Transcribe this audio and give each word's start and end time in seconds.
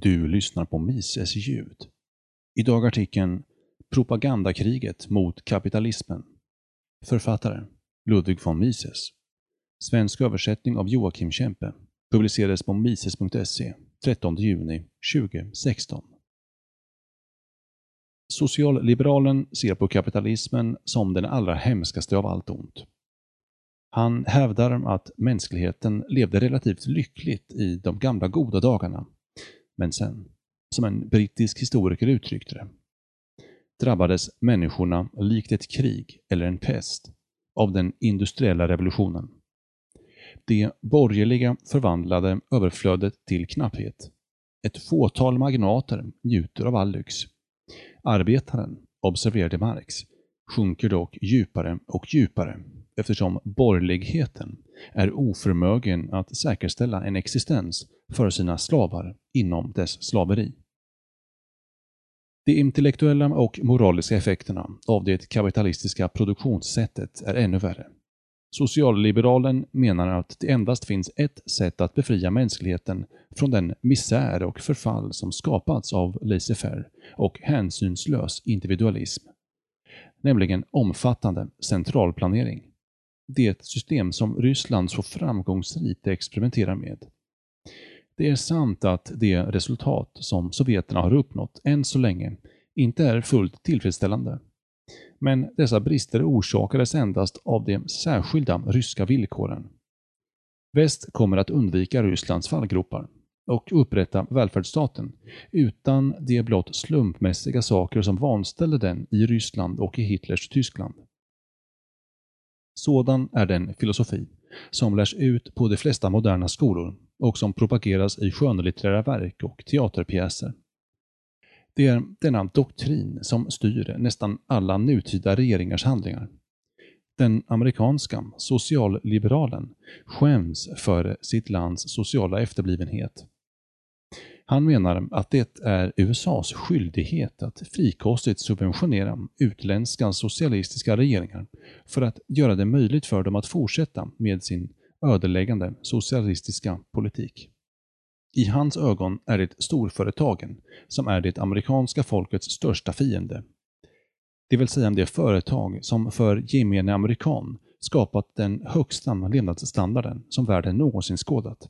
Du 0.00 0.28
lyssnar 0.28 0.64
på 0.64 0.78
Mises 0.78 1.36
ljud. 1.36 1.76
Idag 2.54 2.86
artikeln 2.86 3.42
Propagandakriget 3.94 5.10
mot 5.10 5.44
kapitalismen. 5.44 6.22
Författare 7.06 7.66
Ludwig 8.10 8.44
von 8.44 8.58
Mises. 8.58 9.08
Svensk 9.78 10.20
översättning 10.20 10.76
av 10.76 10.88
Joakim 10.88 11.30
Kempe. 11.30 11.72
Publicerades 12.10 12.62
på 12.62 12.72
mises.se 12.72 13.74
13 14.04 14.36
juni 14.36 14.86
2016. 15.14 16.04
Socialliberalen 18.32 19.46
ser 19.54 19.74
på 19.74 19.88
kapitalismen 19.88 20.76
som 20.84 21.14
den 21.14 21.24
allra 21.24 21.54
hemskaste 21.54 22.16
av 22.16 22.26
allt 22.26 22.50
ont. 22.50 22.84
Han 23.90 24.24
hävdar 24.24 24.94
att 24.94 25.10
mänskligheten 25.16 26.04
levde 26.08 26.40
relativt 26.40 26.86
lyckligt 26.86 27.52
i 27.52 27.76
de 27.76 27.98
gamla 27.98 28.28
goda 28.28 28.60
dagarna. 28.60 29.06
Men 29.76 29.92
sen, 29.92 30.28
som 30.74 30.84
en 30.84 31.08
brittisk 31.08 31.60
historiker 31.60 32.06
uttryckte 32.06 32.54
det, 32.54 32.68
drabbades 33.84 34.30
människorna 34.40 35.08
likt 35.20 35.52
ett 35.52 35.68
krig 35.70 36.20
eller 36.30 36.46
en 36.46 36.58
pest 36.58 37.12
av 37.60 37.72
den 37.72 37.92
industriella 38.00 38.68
revolutionen. 38.68 39.28
Det 40.44 40.70
borgerliga 40.82 41.56
förvandlade 41.70 42.40
överflödet 42.50 43.14
till 43.26 43.46
knapphet. 43.46 44.10
Ett 44.66 44.82
fåtal 44.82 45.38
magnater 45.38 46.04
njuter 46.22 46.64
av 46.64 46.76
all 46.76 46.90
lyx. 46.90 47.14
Arbetaren, 48.02 48.76
observerade 49.02 49.58
Marx, 49.58 49.94
sjunker 50.50 50.88
dock 50.88 51.18
djupare 51.22 51.78
och 51.86 52.14
djupare 52.14 52.60
eftersom 52.96 53.40
borgerligheten 53.44 54.56
är 54.92 55.12
oförmögen 55.12 56.14
att 56.14 56.36
säkerställa 56.36 57.04
en 57.04 57.16
existens 57.16 57.86
för 58.12 58.30
sina 58.30 58.58
slavar 58.58 59.16
inom 59.34 59.72
dess 59.72 60.02
slaveri. 60.04 60.52
De 62.46 62.52
intellektuella 62.52 63.26
och 63.26 63.60
moraliska 63.62 64.16
effekterna 64.16 64.66
av 64.86 65.04
det 65.04 65.28
kapitalistiska 65.28 66.08
produktionssättet 66.08 67.22
är 67.22 67.34
ännu 67.34 67.58
värre. 67.58 67.86
Socialliberalen 68.50 69.66
menar 69.70 70.08
att 70.08 70.36
det 70.40 70.50
endast 70.50 70.84
finns 70.84 71.10
ett 71.16 71.50
sätt 71.50 71.80
att 71.80 71.94
befria 71.94 72.30
mänskligheten 72.30 73.06
från 73.36 73.50
den 73.50 73.74
misär 73.80 74.42
och 74.42 74.60
förfall 74.60 75.12
som 75.12 75.32
skapats 75.32 75.92
av 75.92 76.18
laissez-faire 76.22 76.84
och 77.16 77.38
hänsynslös 77.42 78.42
individualism, 78.44 79.28
nämligen 80.20 80.64
omfattande 80.70 81.48
centralplanering. 81.64 82.62
Det 83.28 83.64
system 83.64 84.12
som 84.12 84.36
Ryssland 84.36 84.90
så 84.90 85.02
framgångsrikt 85.02 86.06
experimenterar 86.06 86.74
med. 86.74 86.98
Det 88.16 88.28
är 88.28 88.36
sant 88.36 88.84
att 88.84 89.12
det 89.14 89.42
resultat 89.42 90.10
som 90.14 90.52
sovjeterna 90.52 91.00
har 91.00 91.14
uppnått 91.14 91.60
än 91.64 91.84
så 91.84 91.98
länge 91.98 92.36
inte 92.74 93.04
är 93.04 93.20
fullt 93.20 93.62
tillfredsställande. 93.62 94.38
Men 95.18 95.54
dessa 95.56 95.80
brister 95.80 96.22
orsakades 96.24 96.94
endast 96.94 97.42
av 97.44 97.64
de 97.64 97.88
särskilda 97.88 98.58
ryska 98.58 99.04
villkoren. 99.04 99.68
Väst 100.72 101.12
kommer 101.12 101.36
att 101.36 101.50
undvika 101.50 102.02
Rysslands 102.02 102.48
fallgropar 102.48 103.08
och 103.46 103.80
upprätta 103.80 104.26
välfärdsstaten 104.30 105.12
utan 105.52 106.14
de 106.20 106.42
blott 106.42 106.76
slumpmässiga 106.76 107.62
saker 107.62 108.02
som 108.02 108.16
vanställde 108.16 108.78
den 108.78 109.06
i 109.10 109.26
Ryssland 109.26 109.80
och 109.80 109.98
i 109.98 110.02
Hitlers 110.02 110.48
Tyskland. 110.48 110.94
Sådan 112.74 113.28
är 113.32 113.46
den 113.46 113.74
filosofi 113.74 114.26
som 114.70 114.96
lärs 114.96 115.14
ut 115.14 115.54
på 115.54 115.68
de 115.68 115.76
flesta 115.76 116.10
moderna 116.10 116.48
skolor 116.48 116.94
och 117.18 117.38
som 117.38 117.52
propageras 117.52 118.18
i 118.18 118.30
skönlitterära 118.30 119.02
verk 119.02 119.42
och 119.42 119.64
teaterpjäser. 119.66 120.52
Det 121.74 121.86
är 121.86 122.02
denna 122.20 122.44
doktrin 122.44 123.18
som 123.22 123.50
styr 123.50 123.94
nästan 123.98 124.38
alla 124.46 124.78
nutida 124.78 125.36
regeringars 125.36 125.84
handlingar. 125.84 126.28
Den 127.18 127.42
amerikanska 127.46 128.24
socialliberalen 128.36 129.74
skäms 130.06 130.68
för 130.76 131.16
sitt 131.20 131.50
lands 131.50 131.82
sociala 131.86 132.42
efterblivenhet. 132.42 133.26
Han 134.48 134.64
menar 134.64 135.08
att 135.10 135.30
det 135.30 135.56
är 135.62 135.92
USAs 135.96 136.52
skyldighet 136.52 137.42
att 137.42 137.62
frikostigt 137.72 138.40
subventionera 138.40 139.18
utländska 139.38 140.12
socialistiska 140.12 140.96
regeringar 140.96 141.46
för 141.86 142.02
att 142.02 142.18
göra 142.28 142.54
det 142.54 142.64
möjligt 142.64 143.06
för 143.06 143.22
dem 143.22 143.36
att 143.36 143.46
fortsätta 143.46 144.10
med 144.16 144.42
sin 144.42 144.68
ödeläggande 145.06 145.74
socialistiska 145.82 146.80
politik. 146.92 147.50
I 148.36 148.44
hans 148.44 148.76
ögon 148.76 149.18
är 149.26 149.38
det 149.38 149.62
storföretagen 149.62 150.60
som 150.88 151.08
är 151.08 151.20
det 151.20 151.38
amerikanska 151.38 152.02
folkets 152.02 152.46
största 152.46 152.92
fiende. 152.92 153.42
Det 154.50 154.56
vill 154.56 154.68
säga 154.68 154.90
det 154.90 155.06
företag 155.06 155.78
som 155.84 156.10
för 156.10 156.44
gemene 156.54 156.94
amerikan 156.94 157.58
skapat 157.80 158.24
den 158.36 158.66
högsta 158.66 159.14
levnadsstandarden 159.14 160.24
som 160.28 160.44
världen 160.44 160.76
någonsin 160.76 161.16
skådat. 161.16 161.68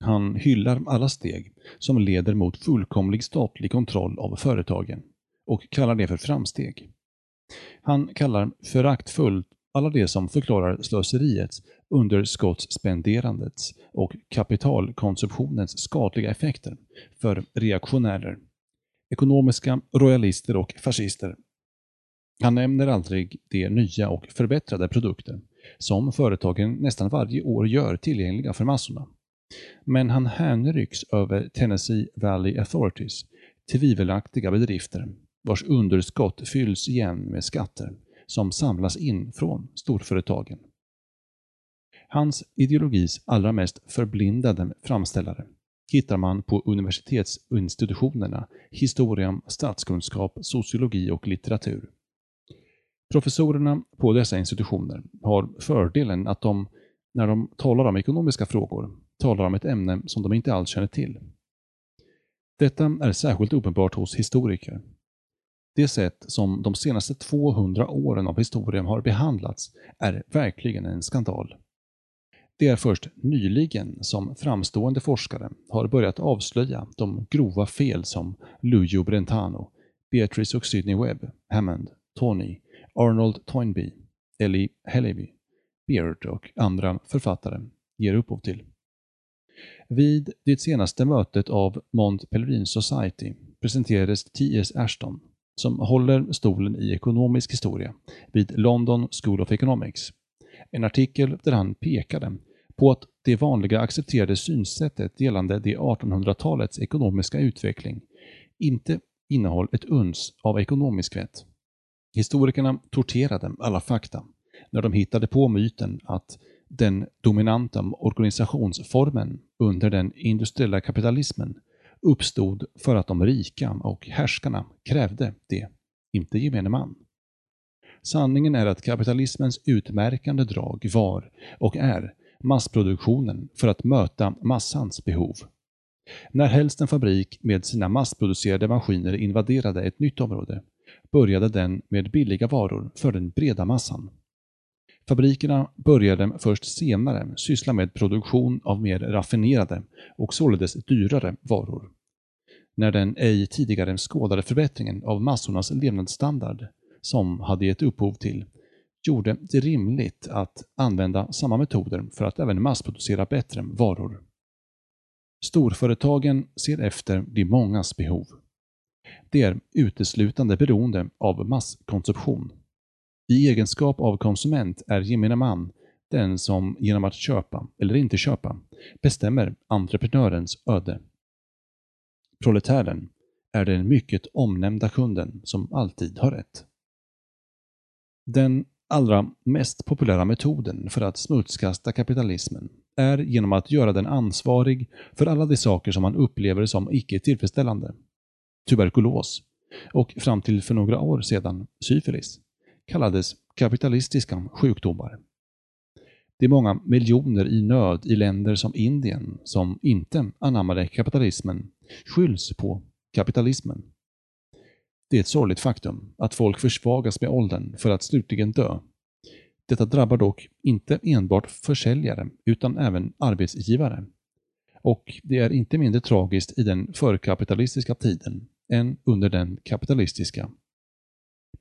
Han 0.00 0.34
hyllar 0.34 0.82
alla 0.86 1.08
steg 1.08 1.54
som 1.78 1.98
leder 1.98 2.34
mot 2.34 2.56
fullkomlig 2.56 3.24
statlig 3.24 3.72
kontroll 3.72 4.18
av 4.18 4.36
företagen 4.36 5.02
och 5.46 5.70
kallar 5.70 5.94
det 5.94 6.06
för 6.06 6.16
framsteg. 6.16 6.92
Han 7.82 8.14
kallar 8.14 8.50
föraktfullt 8.64 9.46
alla 9.74 9.90
de 9.90 10.08
som 10.08 10.28
förklarar 10.28 10.82
slöseriets, 10.82 11.62
underskottsspenderandets 11.90 13.74
och 13.92 14.16
kapitalkonsumtionens 14.28 15.78
skadliga 15.78 16.30
effekter 16.30 16.76
för 17.20 17.44
reaktionärer, 17.54 18.38
ekonomiska 19.10 19.80
royalister 19.96 20.56
och 20.56 20.74
fascister. 20.78 21.36
Han 22.42 22.54
nämner 22.54 22.86
aldrig 22.86 23.40
de 23.50 23.68
nya 23.68 24.08
och 24.08 24.26
förbättrade 24.26 24.88
produkter 24.88 25.40
som 25.78 26.12
företagen 26.12 26.72
nästan 26.80 27.08
varje 27.08 27.42
år 27.42 27.68
gör 27.68 27.96
tillgängliga 27.96 28.52
för 28.52 28.64
massorna. 28.64 29.06
Men 29.84 30.10
han 30.10 30.26
hänrycks 30.26 31.04
över 31.12 31.48
Tennessee 31.48 32.08
Valley 32.16 32.58
Authorities 32.58 33.24
tvivelaktiga 33.72 34.50
bedrifter 34.50 35.08
vars 35.42 35.64
underskott 35.64 36.48
fylls 36.48 36.88
igen 36.88 37.18
med 37.18 37.44
skatter 37.44 37.90
som 38.26 38.52
samlas 38.52 38.96
in 38.96 39.32
från 39.32 39.68
storföretagen. 39.74 40.58
Hans 42.10 42.44
ideologis 42.54 43.22
allra 43.24 43.52
mest 43.52 43.92
förblindade 43.92 44.74
framställare 44.82 45.46
hittar 45.92 46.16
man 46.16 46.42
på 46.42 46.62
universitetsinstitutionerna 46.66 48.48
historia, 48.70 49.40
statskunskap, 49.46 50.38
sociologi 50.40 51.10
och 51.10 51.28
litteratur. 51.28 51.90
Professorerna 53.12 53.82
på 53.96 54.12
dessa 54.12 54.38
institutioner 54.38 55.02
har 55.22 55.60
fördelen 55.60 56.26
att 56.26 56.40
de, 56.40 56.68
när 57.14 57.26
de 57.26 57.50
talar 57.56 57.84
om 57.84 57.96
ekonomiska 57.96 58.46
frågor, 58.46 58.90
talar 59.18 59.44
om 59.44 59.54
ett 59.54 59.64
ämne 59.64 60.02
som 60.06 60.22
de 60.22 60.32
inte 60.32 60.54
alls 60.54 60.68
känner 60.68 60.86
till. 60.86 61.20
Detta 62.58 62.84
är 62.84 63.12
särskilt 63.12 63.52
uppenbart 63.52 63.94
hos 63.94 64.14
historiker. 64.16 64.80
Det 65.74 65.88
sätt 65.88 66.24
som 66.26 66.62
de 66.62 66.74
senaste 66.74 67.14
200 67.14 67.88
åren 67.88 68.26
av 68.26 68.38
historien 68.38 68.86
har 68.86 69.00
behandlats 69.00 69.72
är 69.98 70.22
verkligen 70.32 70.86
en 70.86 71.02
skandal. 71.02 71.54
Det 72.58 72.66
är 72.66 72.76
först 72.76 73.08
nyligen 73.14 73.98
som 74.00 74.34
framstående 74.36 75.00
forskare 75.00 75.50
har 75.68 75.88
börjat 75.88 76.20
avslöja 76.20 76.86
de 76.96 77.26
grova 77.30 77.66
fel 77.66 78.04
som 78.04 78.36
Lujo 78.62 79.04
Brentano, 79.04 79.70
Beatrice 80.10 80.54
och 80.54 80.66
Sidney 80.66 80.96
Webb, 80.96 81.30
Hammond, 81.48 81.90
Tony, 82.18 82.60
Arnold 82.94 83.46
Toynbee, 83.46 83.92
Ellie 84.38 84.68
Helleby, 84.84 85.30
Beard 85.86 86.26
och 86.26 86.50
andra 86.56 86.98
författare 87.10 87.60
ger 87.98 88.14
upphov 88.14 88.40
till. 88.40 88.62
Vid 89.88 90.32
det 90.44 90.60
senaste 90.60 91.04
mötet 91.04 91.48
av 91.48 91.82
Mont 91.92 92.30
Pelerin 92.30 92.66
Society 92.66 93.34
presenterades 93.60 94.24
T.S. 94.24 94.76
Ashton, 94.76 95.20
som 95.54 95.78
håller 95.78 96.32
stolen 96.32 96.76
i 96.76 96.92
ekonomisk 96.92 97.52
historia 97.52 97.94
vid 98.32 98.58
London 98.58 99.08
School 99.22 99.40
of 99.40 99.52
Economics, 99.52 100.12
en 100.70 100.84
artikel 100.84 101.38
där 101.44 101.52
han 101.52 101.74
pekade 101.74 102.36
på 102.78 102.90
att 102.90 103.04
det 103.24 103.36
vanliga 103.36 103.80
accepterade 103.80 104.36
synsättet 104.36 105.20
gällande 105.20 105.58
det 105.58 105.76
1800-talets 105.76 106.78
ekonomiska 106.78 107.38
utveckling 107.38 108.00
inte 108.58 109.00
innehåll 109.28 109.68
ett 109.72 109.84
uns 109.84 110.32
av 110.42 110.60
ekonomisk 110.60 111.16
vett. 111.16 111.44
Historikerna 112.14 112.80
torterade 112.90 113.50
alla 113.58 113.80
fakta 113.80 114.24
när 114.70 114.82
de 114.82 114.92
hittade 114.92 115.26
på 115.26 115.48
myten 115.48 116.00
att 116.04 116.38
den 116.68 117.06
dominanta 117.20 117.80
organisationsformen 117.82 119.40
under 119.58 119.90
den 119.90 120.12
industriella 120.16 120.80
kapitalismen 120.80 121.54
uppstod 122.02 122.64
för 122.84 122.96
att 122.96 123.06
de 123.06 123.26
rika 123.26 123.70
och 123.70 124.06
härskarna 124.06 124.66
krävde 124.84 125.34
det, 125.48 125.68
inte 126.12 126.38
gemene 126.38 126.68
man. 126.68 126.94
Sanningen 128.02 128.54
är 128.54 128.66
att 128.66 128.82
kapitalismens 128.82 129.60
utmärkande 129.66 130.44
drag 130.44 130.86
var 130.94 131.30
och 131.58 131.76
är 131.76 132.14
massproduktionen 132.44 133.48
för 133.60 133.68
att 133.68 133.84
möta 133.84 134.34
massans 134.42 135.04
behov. 135.04 135.34
När 136.32 136.46
helst 136.46 136.80
en 136.80 136.88
fabrik 136.88 137.38
med 137.42 137.64
sina 137.64 137.88
massproducerade 137.88 138.68
maskiner 138.68 139.14
invaderade 139.14 139.82
ett 139.82 139.98
nytt 139.98 140.20
område 140.20 140.62
började 141.12 141.48
den 141.48 141.82
med 141.88 142.10
billiga 142.10 142.46
varor 142.46 142.90
för 142.96 143.12
den 143.12 143.30
breda 143.30 143.64
massan. 143.64 144.10
Fabrikerna 145.08 145.70
började 145.76 146.38
först 146.38 146.64
senare 146.64 147.32
syssla 147.36 147.72
med 147.72 147.94
produktion 147.94 148.60
av 148.64 148.82
mer 148.82 148.98
raffinerade 148.98 149.82
och 150.18 150.34
således 150.34 150.74
dyrare 150.84 151.36
varor. 151.40 151.90
När 152.76 152.92
den 152.92 153.16
ej 153.16 153.46
tidigare 153.46 153.96
skådade 153.96 154.42
förbättringen 154.42 155.04
av 155.04 155.22
massornas 155.22 155.70
levnadsstandard, 155.70 156.66
som 157.00 157.40
hade 157.40 157.66
gett 157.66 157.82
upphov 157.82 158.14
till, 158.14 158.44
gjorde 159.08 159.36
det 159.40 159.60
rimligt 159.60 160.28
att 160.30 160.64
använda 160.76 161.32
samma 161.32 161.56
metoder 161.56 162.04
för 162.12 162.24
att 162.24 162.38
även 162.38 162.62
massproducera 162.62 163.24
bättre 163.24 163.62
varor. 163.62 164.22
Storföretagen 165.44 166.48
ser 166.56 166.80
efter 166.80 167.24
de 167.28 167.44
mångas 167.44 167.96
behov. 167.96 168.26
Det 169.30 169.42
är 169.42 169.60
uteslutande 169.74 170.56
beroende 170.56 171.10
av 171.18 171.48
masskonsumtion. 171.48 172.52
I 173.32 173.48
egenskap 173.48 174.00
av 174.00 174.16
konsument 174.16 174.82
är 174.86 175.00
gemene 175.00 175.36
man 175.36 175.72
den 176.10 176.38
som 176.38 176.76
genom 176.80 177.04
att 177.04 177.14
köpa 177.14 177.68
eller 177.78 177.96
inte 177.96 178.16
köpa 178.16 178.60
bestämmer 179.02 179.54
entreprenörens 179.66 180.62
öde. 180.66 181.00
Proletären 182.44 183.08
är 183.52 183.64
den 183.64 183.88
mycket 183.88 184.26
omnämnda 184.32 184.88
kunden 184.88 185.40
som 185.44 185.72
alltid 185.72 186.18
har 186.18 186.30
rätt. 186.30 186.64
Den 188.26 188.64
allra 188.88 189.30
mest 189.44 189.84
populära 189.84 190.24
metoden 190.24 190.90
för 190.90 191.00
att 191.00 191.16
smutskasta 191.16 191.92
kapitalismen 191.92 192.68
är 192.96 193.18
genom 193.18 193.52
att 193.52 193.70
göra 193.70 193.92
den 193.92 194.06
ansvarig 194.06 194.90
för 195.12 195.26
alla 195.26 195.46
de 195.46 195.56
saker 195.56 195.92
som 195.92 196.02
man 196.02 196.16
upplever 196.16 196.66
som 196.66 196.92
icke 196.92 197.20
tillfredsställande. 197.20 197.94
Tuberkulos 198.70 199.42
och 199.92 200.14
fram 200.16 200.42
till 200.42 200.62
för 200.62 200.74
några 200.74 201.00
år 201.00 201.20
sedan 201.20 201.66
syfilis 201.84 202.40
kallades 202.86 203.34
kapitalistiska 203.54 204.48
sjukdomar. 204.52 205.18
Det 206.38 206.44
är 206.44 206.48
många 206.48 206.80
miljoner 206.84 207.48
i 207.48 207.62
nöd 207.62 208.06
i 208.06 208.16
länder 208.16 208.54
som 208.54 208.72
Indien 208.74 209.38
som 209.44 209.78
inte 209.82 210.30
anammade 210.38 210.88
kapitalismen 210.88 211.70
skylls 212.06 212.56
på 212.56 212.82
kapitalismen. 213.14 213.82
Det 215.10 215.16
är 215.16 215.20
ett 215.20 215.28
sorgligt 215.28 215.60
faktum 215.60 216.14
att 216.18 216.34
folk 216.34 216.60
försvagas 216.60 217.20
med 217.20 217.30
åldern 217.30 217.76
för 217.78 217.90
att 217.90 218.02
slutligen 218.02 218.52
dö. 218.52 218.78
Detta 219.66 219.84
drabbar 219.84 220.16
dock 220.16 220.48
inte 220.62 220.98
enbart 221.02 221.50
försäljare 221.50 222.28
utan 222.44 222.78
även 222.78 223.12
arbetsgivare. 223.18 224.04
Och 224.82 225.20
det 225.22 225.38
är 225.38 225.52
inte 225.52 225.78
mindre 225.78 226.00
tragiskt 226.00 226.58
i 226.58 226.62
den 226.62 226.92
förkapitalistiska 226.92 227.94
tiden 227.94 228.48
än 228.72 228.96
under 229.04 229.28
den 229.28 229.58
kapitalistiska. 229.64 230.50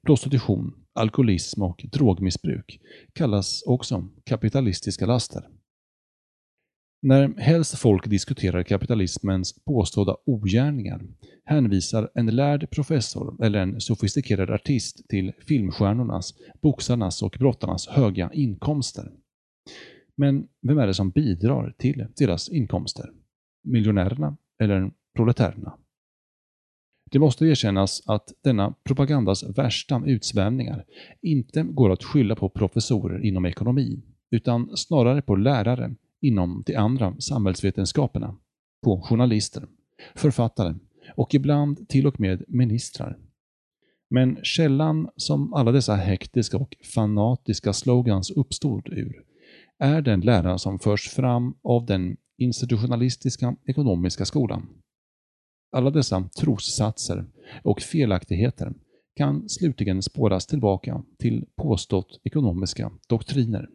Prostitution, 0.05 0.73
alkoholism 0.93 1.61
och 1.61 1.85
drogmissbruk 1.91 2.79
kallas 3.13 3.63
också 3.65 4.07
kapitalistiska 4.23 5.05
laster. 5.05 5.47
När 7.01 7.39
helst 7.39 7.77
folk 7.77 8.09
diskuterar 8.09 8.63
kapitalismens 8.63 9.63
påstådda 9.65 10.15
ogärningar 10.25 11.01
hänvisar 11.45 12.09
en 12.13 12.35
lärd 12.35 12.69
professor 12.71 13.45
eller 13.45 13.59
en 13.59 13.81
sofistikerad 13.81 14.49
artist 14.49 15.09
till 15.09 15.33
filmstjärnornas, 15.47 16.33
boxarnas 16.61 17.21
och 17.21 17.35
brottarnas 17.39 17.87
höga 17.87 18.29
inkomster. 18.33 19.11
Men 20.15 20.47
vem 20.61 20.77
är 20.77 20.87
det 20.87 20.93
som 20.93 21.09
bidrar 21.09 21.75
till 21.77 22.07
deras 22.17 22.49
inkomster? 22.49 23.09
Miljonärerna 23.63 24.37
eller 24.61 24.91
proletärerna? 25.15 25.77
Det 27.11 27.19
måste 27.19 27.45
erkännas 27.45 28.03
att 28.05 28.33
denna 28.43 28.73
propagandas 28.83 29.43
värsta 29.57 30.03
utsvävningar 30.05 30.85
inte 31.21 31.63
går 31.63 31.91
att 31.91 32.03
skylla 32.03 32.35
på 32.35 32.49
professorer 32.49 33.25
inom 33.25 33.45
ekonomi, 33.45 34.01
utan 34.31 34.77
snarare 34.77 35.21
på 35.21 35.35
lärare 35.35 35.95
inom 36.27 36.63
de 36.65 36.75
andra 36.75 37.15
samhällsvetenskaperna, 37.19 38.37
på 38.83 39.01
journalister, 39.01 39.67
författare 40.15 40.75
och 41.15 41.33
ibland 41.33 41.89
till 41.89 42.07
och 42.07 42.19
med 42.19 42.43
ministrar. 42.47 43.17
Men 44.09 44.37
källan 44.43 45.09
som 45.15 45.53
alla 45.53 45.71
dessa 45.71 45.95
hektiska 45.95 46.57
och 46.57 46.75
fanatiska 46.95 47.73
slogans 47.73 48.31
uppstod 48.31 48.89
ur 48.89 49.23
är 49.79 50.01
den 50.01 50.21
lära 50.21 50.57
som 50.57 50.79
förs 50.79 51.09
fram 51.09 51.55
av 51.63 51.85
den 51.85 52.17
institutionalistiska 52.37 53.55
ekonomiska 53.65 54.25
skolan. 54.25 54.67
Alla 55.71 55.89
dessa 55.89 56.29
trossatser 56.39 57.25
och 57.63 57.81
felaktigheter 57.81 58.73
kan 59.15 59.49
slutligen 59.49 60.01
spåras 60.03 60.47
tillbaka 60.47 61.03
till 61.19 61.45
påstått 61.55 62.19
ekonomiska 62.23 62.91
doktriner. 63.09 63.69